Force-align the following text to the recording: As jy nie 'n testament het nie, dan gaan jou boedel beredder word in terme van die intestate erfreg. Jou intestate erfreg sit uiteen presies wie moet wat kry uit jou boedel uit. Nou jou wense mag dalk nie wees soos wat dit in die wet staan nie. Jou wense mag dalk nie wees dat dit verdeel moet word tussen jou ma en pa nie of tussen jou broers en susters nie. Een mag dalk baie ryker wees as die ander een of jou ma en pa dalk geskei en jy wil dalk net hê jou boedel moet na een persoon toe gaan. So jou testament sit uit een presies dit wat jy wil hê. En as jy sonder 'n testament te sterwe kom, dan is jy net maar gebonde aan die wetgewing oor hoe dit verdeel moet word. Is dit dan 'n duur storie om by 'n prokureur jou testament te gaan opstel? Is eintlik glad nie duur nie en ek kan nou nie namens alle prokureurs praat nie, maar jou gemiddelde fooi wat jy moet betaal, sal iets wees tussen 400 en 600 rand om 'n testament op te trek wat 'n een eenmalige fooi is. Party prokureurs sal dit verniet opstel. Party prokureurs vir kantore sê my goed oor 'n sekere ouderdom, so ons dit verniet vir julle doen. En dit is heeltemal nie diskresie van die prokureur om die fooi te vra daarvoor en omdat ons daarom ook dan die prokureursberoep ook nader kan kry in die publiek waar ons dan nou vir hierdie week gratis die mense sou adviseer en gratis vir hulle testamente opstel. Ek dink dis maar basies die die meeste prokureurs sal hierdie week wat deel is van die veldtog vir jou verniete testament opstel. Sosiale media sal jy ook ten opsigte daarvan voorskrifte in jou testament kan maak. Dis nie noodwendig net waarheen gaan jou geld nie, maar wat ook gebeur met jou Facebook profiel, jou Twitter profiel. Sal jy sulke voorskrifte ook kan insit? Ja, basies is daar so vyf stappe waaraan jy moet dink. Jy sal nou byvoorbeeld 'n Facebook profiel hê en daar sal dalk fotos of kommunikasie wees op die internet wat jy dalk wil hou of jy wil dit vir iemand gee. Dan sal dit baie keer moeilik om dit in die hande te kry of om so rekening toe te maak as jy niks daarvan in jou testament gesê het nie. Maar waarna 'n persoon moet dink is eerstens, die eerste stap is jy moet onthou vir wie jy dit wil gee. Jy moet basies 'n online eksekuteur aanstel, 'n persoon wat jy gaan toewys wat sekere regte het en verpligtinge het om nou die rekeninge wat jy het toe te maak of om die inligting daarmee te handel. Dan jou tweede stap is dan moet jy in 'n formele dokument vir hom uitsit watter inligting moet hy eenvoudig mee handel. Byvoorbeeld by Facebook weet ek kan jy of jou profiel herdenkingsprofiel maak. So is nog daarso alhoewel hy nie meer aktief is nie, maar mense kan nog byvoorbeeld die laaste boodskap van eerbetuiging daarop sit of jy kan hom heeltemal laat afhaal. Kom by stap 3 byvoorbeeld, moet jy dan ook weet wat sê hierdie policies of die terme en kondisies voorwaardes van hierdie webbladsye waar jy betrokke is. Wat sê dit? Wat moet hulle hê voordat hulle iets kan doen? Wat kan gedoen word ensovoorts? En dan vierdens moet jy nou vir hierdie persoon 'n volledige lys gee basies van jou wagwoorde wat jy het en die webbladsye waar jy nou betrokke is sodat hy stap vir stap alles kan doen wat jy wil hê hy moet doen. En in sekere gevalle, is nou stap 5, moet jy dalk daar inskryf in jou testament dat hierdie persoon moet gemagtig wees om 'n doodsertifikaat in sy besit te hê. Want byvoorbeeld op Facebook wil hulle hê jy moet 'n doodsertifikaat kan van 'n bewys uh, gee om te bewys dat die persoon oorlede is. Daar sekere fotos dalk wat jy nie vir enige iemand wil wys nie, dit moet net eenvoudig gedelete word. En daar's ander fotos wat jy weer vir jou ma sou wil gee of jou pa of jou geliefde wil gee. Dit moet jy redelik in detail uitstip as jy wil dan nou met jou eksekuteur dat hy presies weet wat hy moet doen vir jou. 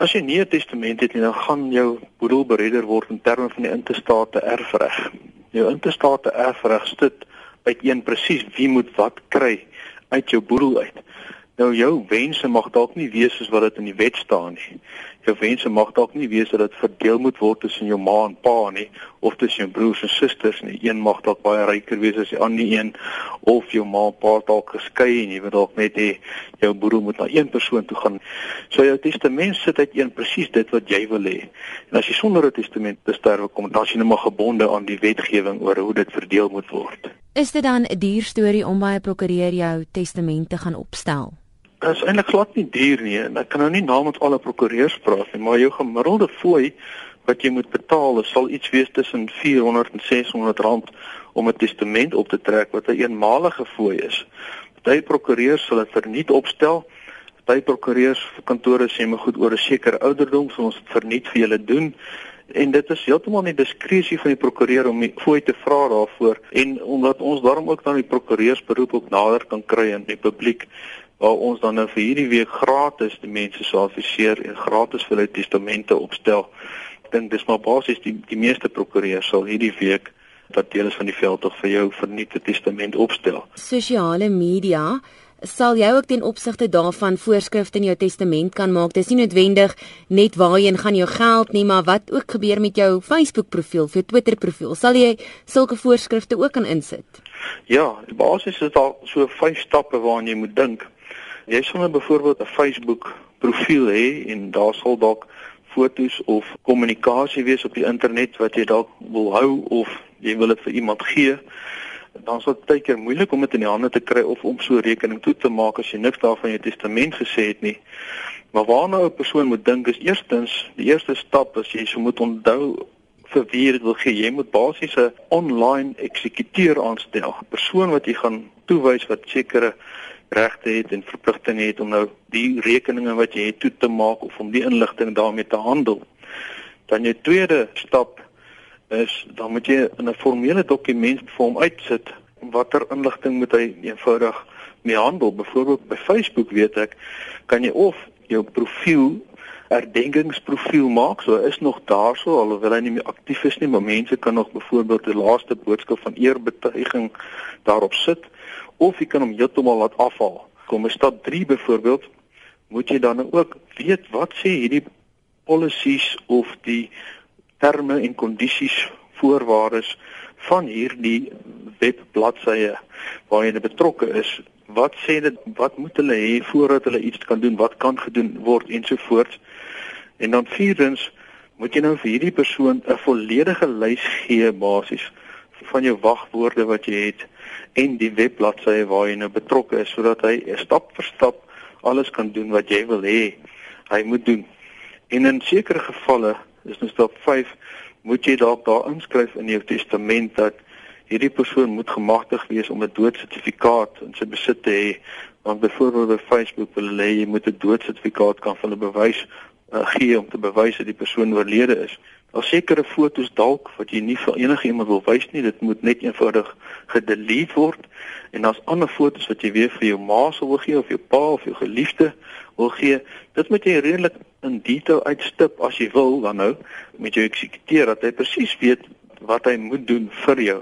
As 0.00 0.14
jy 0.16 0.22
nie 0.24 0.40
'n 0.40 0.48
testament 0.48 1.00
het 1.00 1.12
nie, 1.12 1.20
dan 1.20 1.34
gaan 1.34 1.72
jou 1.72 1.98
boedel 2.18 2.46
beredder 2.46 2.86
word 2.88 3.10
in 3.10 3.20
terme 3.20 3.48
van 3.48 3.62
die 3.62 3.72
intestate 3.72 4.40
erfreg. 4.40 5.10
Jou 5.52 5.68
intestate 5.68 6.30
erfreg 6.32 6.86
sit 6.86 7.26
uiteen 7.68 8.02
presies 8.02 8.46
wie 8.56 8.68
moet 8.68 8.88
wat 8.96 9.20
kry 9.28 9.60
uit 10.08 10.30
jou 10.30 10.40
boedel 10.40 10.78
uit. 10.78 10.96
Nou 11.60 11.74
jou 11.76 12.04
wense 12.08 12.48
mag 12.48 12.70
dalk 12.72 12.94
nie 12.96 13.10
wees 13.12 13.34
soos 13.36 13.50
wat 13.52 13.66
dit 13.66 13.80
in 13.82 13.88
die 13.90 13.96
wet 13.98 14.16
staan 14.16 14.54
nie. 14.56 14.78
Jou 15.26 15.34
wense 15.42 15.68
mag 15.68 15.90
dalk 15.92 16.14
nie 16.16 16.28
wees 16.32 16.48
dat 16.48 16.62
dit 16.62 16.76
verdeel 16.80 17.18
moet 17.20 17.36
word 17.36 17.60
tussen 17.60 17.90
jou 17.90 17.98
ma 18.00 18.14
en 18.24 18.36
pa 18.46 18.70
nie 18.72 18.86
of 19.20 19.34
tussen 19.36 19.66
jou 19.66 19.72
broers 19.74 20.00
en 20.06 20.08
susters 20.08 20.62
nie. 20.64 20.78
Een 20.80 21.02
mag 21.04 21.20
dalk 21.26 21.42
baie 21.44 21.66
ryker 21.68 22.00
wees 22.00 22.16
as 22.22 22.32
die 22.32 22.38
ander 22.40 22.64
een 22.64 22.94
of 23.52 23.68
jou 23.76 23.84
ma 23.84 24.06
en 24.08 24.16
pa 24.22 24.38
dalk 24.48 24.72
geskei 24.72 25.18
en 25.26 25.34
jy 25.34 25.40
wil 25.44 25.52
dalk 25.58 25.76
net 25.76 25.98
hê 26.00 26.06
jou 26.64 26.70
boedel 26.72 27.04
moet 27.04 27.20
na 27.20 27.26
een 27.28 27.52
persoon 27.52 27.84
toe 27.84 27.98
gaan. 28.00 28.16
So 28.72 28.86
jou 28.88 28.96
testament 29.04 29.60
sit 29.60 29.82
uit 29.84 29.98
een 30.00 30.14
presies 30.16 30.48
dit 30.56 30.72
wat 30.72 30.88
jy 30.88 31.02
wil 31.12 31.28
hê. 31.28 31.42
En 31.90 32.00
as 32.00 32.08
jy 32.08 32.16
sonder 32.16 32.48
'n 32.48 32.56
testament 32.56 33.04
te 33.04 33.12
sterwe 33.12 33.48
kom, 33.52 33.68
dan 33.68 33.84
is 33.84 33.92
jy 33.92 33.98
net 33.98 34.08
maar 34.08 34.24
gebonde 34.24 34.70
aan 34.70 34.88
die 34.88 34.98
wetgewing 34.98 35.60
oor 35.60 35.76
hoe 35.76 35.94
dit 35.94 36.08
verdeel 36.12 36.48
moet 36.48 36.70
word. 36.70 37.12
Is 37.34 37.52
dit 37.52 37.62
dan 37.62 37.84
'n 37.84 37.98
duur 37.98 38.22
storie 38.22 38.66
om 38.66 38.78
by 38.78 38.96
'n 38.96 39.00
prokureur 39.00 39.52
jou 39.52 39.84
testament 39.92 40.48
te 40.48 40.56
gaan 40.56 40.74
opstel? 40.74 41.39
Is 41.80 42.02
eintlik 42.04 42.28
glad 42.28 42.56
nie 42.58 42.66
duur 42.68 43.00
nie 43.00 43.14
en 43.16 43.38
ek 43.40 43.54
kan 43.54 43.62
nou 43.64 43.70
nie 43.72 43.80
namens 43.80 44.18
alle 44.20 44.36
prokureurs 44.36 44.98
praat 45.00 45.30
nie, 45.32 45.40
maar 45.40 45.56
jou 45.56 45.70
gemiddelde 45.72 46.26
fooi 46.28 46.74
wat 47.24 47.40
jy 47.40 47.54
moet 47.56 47.70
betaal, 47.72 48.20
sal 48.28 48.50
iets 48.52 48.68
wees 48.74 48.90
tussen 48.92 49.24
400 49.38 49.96
en 49.96 50.02
600 50.04 50.60
rand 50.60 50.90
om 51.32 51.48
'n 51.48 51.56
testament 51.56 52.14
op 52.14 52.28
te 52.28 52.40
trek 52.40 52.76
wat 52.76 52.88
'n 52.88 52.90
een 52.90 53.00
eenmalige 53.00 53.64
fooi 53.64 53.96
is. 53.96 54.26
Party 54.82 55.00
prokureurs 55.00 55.64
sal 55.66 55.78
dit 55.78 55.96
verniet 55.96 56.30
opstel. 56.30 56.84
Party 57.46 57.62
prokureurs 57.62 58.20
vir 58.34 58.44
kantore 58.44 58.88
sê 58.88 59.08
my 59.08 59.16
goed 59.16 59.38
oor 59.38 59.52
'n 59.52 59.56
sekere 59.56 60.00
ouderdom, 60.00 60.50
so 60.50 60.62
ons 60.62 60.76
dit 60.76 60.92
verniet 60.92 61.28
vir 61.28 61.40
julle 61.42 61.64
doen. 61.64 61.94
En 62.52 62.70
dit 62.70 62.90
is 62.90 63.04
heeltemal 63.04 63.42
nie 63.42 63.54
diskresie 63.54 64.18
van 64.18 64.30
die 64.30 64.42
prokureur 64.44 64.88
om 64.88 65.00
die 65.00 65.14
fooi 65.16 65.40
te 65.40 65.54
vra 65.64 65.88
daarvoor 65.88 66.40
en 66.50 66.82
omdat 66.82 67.20
ons 67.20 67.40
daarom 67.40 67.70
ook 67.70 67.84
dan 67.84 67.94
die 67.94 68.10
prokureursberoep 68.10 68.94
ook 68.94 69.10
nader 69.10 69.46
kan 69.46 69.62
kry 69.64 69.92
in 69.92 70.04
die 70.04 70.16
publiek 70.16 70.66
waar 71.20 71.36
ons 71.36 71.60
dan 71.60 71.76
nou 71.76 71.86
vir 71.92 72.02
hierdie 72.02 72.28
week 72.32 72.52
gratis 72.62 73.18
die 73.20 73.30
mense 73.30 73.64
sou 73.68 73.84
adviseer 73.84 74.40
en 74.48 74.56
gratis 74.56 75.04
vir 75.04 75.16
hulle 75.16 75.32
testamente 75.36 75.96
opstel. 75.96 76.46
Ek 77.04 77.12
dink 77.12 77.30
dis 77.34 77.44
maar 77.48 77.60
basies 77.60 78.00
die 78.04 78.16
die 78.30 78.40
meeste 78.40 78.72
prokureurs 78.72 79.28
sal 79.28 79.44
hierdie 79.44 79.74
week 79.80 80.08
wat 80.56 80.70
deel 80.72 80.88
is 80.90 80.96
van 80.98 81.10
die 81.10 81.14
veldtog 81.14 81.54
vir 81.60 81.70
jou 81.70 81.88
verniete 81.94 82.40
testament 82.42 82.96
opstel. 82.96 83.42
Sosiale 83.54 84.30
media 84.32 85.00
sal 85.46 85.78
jy 85.80 85.88
ook 85.96 86.08
ten 86.08 86.24
opsigte 86.26 86.68
daarvan 86.68 87.16
voorskrifte 87.16 87.78
in 87.80 87.86
jou 87.88 87.96
testament 87.96 88.54
kan 88.56 88.72
maak. 88.72 88.92
Dis 88.96 89.08
nie 89.08 89.22
noodwendig 89.22 89.76
net 90.08 90.36
waarheen 90.40 90.76
gaan 90.80 90.96
jou 90.96 91.08
geld 91.08 91.52
nie, 91.56 91.64
maar 91.64 91.84
wat 91.88 92.12
ook 92.12 92.36
gebeur 92.36 92.60
met 92.60 92.76
jou 92.76 93.00
Facebook 93.00 93.48
profiel, 93.48 93.88
jou 93.88 94.04
Twitter 94.04 94.36
profiel. 94.36 94.74
Sal 94.74 94.96
jy 94.96 95.16
sulke 95.44 95.76
voorskrifte 95.76 96.36
ook 96.36 96.52
kan 96.52 96.68
insit? 96.68 97.22
Ja, 97.68 97.96
basies 98.16 98.60
is 98.60 98.72
daar 98.72 98.96
so 99.04 99.28
vyf 99.40 99.60
stappe 99.64 100.00
waaraan 100.00 100.28
jy 100.28 100.36
moet 100.36 100.56
dink. 100.56 100.84
Jy 101.46 101.62
sal 101.62 101.80
nou 101.80 101.90
byvoorbeeld 101.90 102.40
'n 102.40 102.46
Facebook 102.46 103.14
profiel 103.38 103.86
hê 103.86 104.26
en 104.26 104.50
daar 104.50 104.74
sal 104.74 104.98
dalk 104.98 105.26
fotos 105.72 106.22
of 106.24 106.44
kommunikasie 106.62 107.44
wees 107.44 107.64
op 107.64 107.74
die 107.74 107.84
internet 107.84 108.36
wat 108.36 108.54
jy 108.54 108.64
dalk 108.64 108.88
wil 108.98 109.32
hou 109.32 109.64
of 109.68 109.88
jy 110.18 110.36
wil 110.36 110.52
dit 110.52 110.60
vir 110.60 110.72
iemand 110.72 111.02
gee. 111.02 111.38
Dan 112.26 112.40
sal 112.40 112.54
dit 112.58 112.66
baie 112.66 112.80
keer 112.80 112.98
moeilik 112.98 113.32
om 113.32 113.40
dit 113.40 113.54
in 113.54 113.60
die 113.64 113.70
hande 113.70 113.90
te 113.90 114.00
kry 114.00 114.22
of 114.22 114.44
om 114.44 114.58
so 114.60 114.82
rekening 114.82 115.22
toe 115.22 115.34
te 115.34 115.48
maak 115.48 115.78
as 115.78 115.92
jy 115.92 115.98
niks 115.98 116.18
daarvan 116.18 116.50
in 116.50 116.58
jou 116.58 116.70
testament 116.70 117.14
gesê 117.14 117.46
het 117.52 117.60
nie. 117.60 117.78
Maar 118.50 118.64
waarna 118.64 119.04
'n 119.04 119.14
persoon 119.14 119.46
moet 119.46 119.64
dink 119.64 119.86
is 119.86 119.98
eerstens, 119.98 120.70
die 120.76 120.86
eerste 120.86 121.14
stap 121.14 121.56
is 121.56 121.72
jy 121.72 121.86
moet 121.96 122.20
onthou 122.20 122.86
vir 123.30 123.44
wie 123.50 123.66
jy 123.66 123.72
dit 123.72 123.82
wil 123.82 123.94
gee. 123.94 124.14
Jy 124.14 124.30
moet 124.30 124.50
basies 124.50 124.96
'n 124.96 125.12
online 125.28 125.94
eksekuteur 125.96 126.82
aanstel, 126.82 127.34
'n 127.40 127.46
persoon 127.48 127.90
wat 127.90 128.06
jy 128.06 128.14
gaan 128.14 128.50
toewys 128.66 129.06
wat 129.06 129.20
sekere 129.26 129.74
regte 130.30 130.70
het 130.70 130.92
en 130.94 131.02
verpligtinge 131.06 131.62
het 131.62 131.80
om 131.80 131.90
nou 131.90 132.04
die 132.34 132.60
rekeninge 132.62 133.14
wat 133.18 133.34
jy 133.34 133.50
het 133.50 133.60
toe 133.60 133.72
te 133.78 133.88
maak 133.90 134.22
of 134.22 134.38
om 134.38 134.50
die 134.54 134.62
inligting 134.62 135.14
daarmee 135.14 135.46
te 135.46 135.58
handel. 135.58 136.02
Dan 136.90 137.02
jou 137.06 137.14
tweede 137.22 137.68
stap 137.74 138.20
is 138.94 139.26
dan 139.34 139.52
moet 139.52 139.66
jy 139.66 139.88
in 139.98 140.08
'n 140.08 140.14
formele 140.14 140.64
dokument 140.64 141.20
vir 141.20 141.44
hom 141.44 141.58
uitsit 141.58 142.14
watter 142.50 142.86
inligting 142.90 143.38
moet 143.38 143.52
hy 143.52 143.74
eenvoudig 143.82 144.46
mee 144.82 144.96
handel. 144.96 145.34
Byvoorbeeld 145.34 145.88
by 145.88 145.96
Facebook 145.96 146.50
weet 146.50 146.76
ek 146.76 146.96
kan 147.46 147.62
jy 147.62 147.70
of 147.70 147.96
jou 148.26 148.42
profiel 148.42 149.20
herdenkingsprofiel 149.68 150.88
maak. 150.88 151.22
So 151.22 151.36
is 151.36 151.58
nog 151.58 151.80
daarso 151.84 152.38
alhoewel 152.40 152.72
hy 152.72 152.80
nie 152.80 152.90
meer 152.98 153.06
aktief 153.06 153.44
is 153.44 153.58
nie, 153.58 153.68
maar 153.68 153.82
mense 153.82 154.16
kan 154.16 154.34
nog 154.34 154.50
byvoorbeeld 154.52 155.04
die 155.04 155.14
laaste 155.14 155.54
boodskap 155.54 155.98
van 156.02 156.14
eerbetuiging 156.14 157.10
daarop 157.62 157.94
sit 157.94 158.26
of 158.80 158.98
jy 158.98 159.06
kan 159.12 159.24
hom 159.24 159.36
heeltemal 159.36 159.82
laat 159.82 159.96
afhaal. 160.00 160.40
Kom 160.70 160.86
by 160.86 160.92
stap 160.92 161.20
3 161.26 161.44
byvoorbeeld, 161.52 162.06
moet 162.72 162.88
jy 162.88 162.98
dan 163.02 163.26
ook 163.26 163.56
weet 163.76 164.08
wat 164.14 164.32
sê 164.40 164.54
hierdie 164.62 164.84
policies 165.44 166.14
of 166.26 166.48
die 166.64 166.88
terme 167.60 167.98
en 168.00 168.14
kondisies 168.14 168.76
voorwaardes 169.20 169.96
van 170.48 170.68
hierdie 170.70 171.32
webbladsye 171.82 172.76
waar 173.28 173.44
jy 173.44 173.60
betrokke 173.60 174.08
is. 174.22 174.30
Wat 174.70 174.94
sê 175.04 175.18
dit? 175.20 175.36
Wat 175.58 175.76
moet 175.82 175.96
hulle 175.98 176.16
hê 176.16 176.36
voordat 176.52 176.86
hulle 176.88 177.02
iets 177.02 177.26
kan 177.28 177.42
doen? 177.42 177.58
Wat 177.58 177.76
kan 177.82 177.98
gedoen 177.98 178.36
word 178.46 178.70
ensovoorts? 178.70 179.40
En 180.22 180.30
dan 180.30 180.46
vierdens 180.46 181.10
moet 181.60 181.74
jy 181.74 181.82
nou 181.84 181.96
vir 181.98 182.10
hierdie 182.14 182.32
persoon 182.32 182.82
'n 182.86 183.02
volledige 183.04 183.66
lys 183.66 184.04
gee 184.24 184.52
basies 184.52 185.10
van 185.72 185.82
jou 185.84 185.96
wagwoorde 186.00 186.64
wat 186.64 186.86
jy 186.86 187.10
het 187.10 187.26
en 187.72 187.96
die 187.96 188.12
webbladsye 188.14 188.86
waar 188.86 189.08
jy 189.08 189.16
nou 189.16 189.28
betrokke 189.28 189.80
is 189.80 189.90
sodat 189.90 190.22
hy 190.22 190.42
stap 190.56 190.92
vir 190.96 191.04
stap 191.04 191.46
alles 191.82 192.10
kan 192.10 192.32
doen 192.32 192.50
wat 192.50 192.68
jy 192.68 192.86
wil 192.86 193.02
hê 193.02 193.34
hy 193.90 194.02
moet 194.06 194.24
doen. 194.26 194.46
En 195.10 195.26
in 195.26 195.40
sekere 195.42 195.78
gevalle, 195.82 196.36
is 196.64 196.78
nou 196.78 196.90
stap 196.90 197.16
5, 197.24 197.48
moet 198.06 198.26
jy 198.26 198.36
dalk 198.38 198.64
daar 198.68 198.86
inskryf 198.90 199.34
in 199.40 199.48
jou 199.50 199.60
testament 199.66 200.36
dat 200.38 200.60
hierdie 201.10 201.32
persoon 201.34 201.74
moet 201.74 201.90
gemagtig 201.90 202.44
wees 202.48 202.70
om 202.70 202.84
'n 202.84 202.92
doodsertifikaat 202.94 203.98
in 204.06 204.14
sy 204.14 204.26
besit 204.26 204.62
te 204.62 204.70
hê. 204.70 204.90
Want 205.42 205.60
byvoorbeeld 205.60 206.10
op 206.10 206.28
Facebook 206.28 206.74
wil 206.74 206.86
hulle 206.86 207.02
hê 207.02 207.18
jy 207.20 207.26
moet 207.26 207.46
'n 207.46 207.56
doodsertifikaat 207.58 208.40
kan 208.40 208.56
van 208.56 208.70
'n 208.70 208.78
bewys 208.78 209.26
uh, 209.72 209.86
gee 209.86 210.18
om 210.18 210.28
te 210.28 210.38
bewys 210.38 210.76
dat 210.76 210.86
die 210.86 210.94
persoon 211.02 211.34
oorlede 211.34 211.76
is. 211.84 211.98
Daar 212.30 212.46
sekere 212.46 212.84
fotos 212.84 213.30
dalk 213.34 213.70
wat 213.76 213.90
jy 213.90 214.00
nie 214.06 214.16
vir 214.18 214.36
enige 214.38 214.68
iemand 214.70 214.88
wil 214.88 215.02
wys 215.06 215.26
nie, 215.32 215.42
dit 215.42 215.60
moet 215.60 215.82
net 215.82 216.02
eenvoudig 216.06 216.46
gedelete 216.92 217.54
word. 217.58 217.88
En 218.30 218.46
daar's 218.46 218.62
ander 218.64 218.88
fotos 218.88 219.26
wat 219.26 219.42
jy 219.42 219.52
weer 219.56 219.72
vir 219.78 219.88
jou 219.88 219.98
ma 219.98 220.22
sou 220.30 220.48
wil 220.52 220.62
gee 220.62 220.78
of 220.78 220.88
jou 220.88 220.98
pa 220.98 221.22
of 221.34 221.44
jou 221.44 221.54
geliefde 221.58 222.12
wil 222.56 222.70
gee. 222.78 223.00
Dit 223.34 223.50
moet 223.50 223.66
jy 223.66 223.80
redelik 223.82 224.16
in 224.46 224.60
detail 224.62 225.04
uitstip 225.04 225.60
as 225.60 225.82
jy 225.82 225.90
wil 225.94 226.20
dan 226.22 226.38
nou 226.38 226.52
met 227.02 227.14
jou 227.18 227.26
eksekuteur 227.26 227.94
dat 227.94 228.06
hy 228.06 228.14
presies 228.14 228.54
weet 228.62 228.86
wat 229.26 229.50
hy 229.50 229.56
moet 229.60 229.86
doen 229.86 230.06
vir 230.24 230.46
jou. 230.46 230.60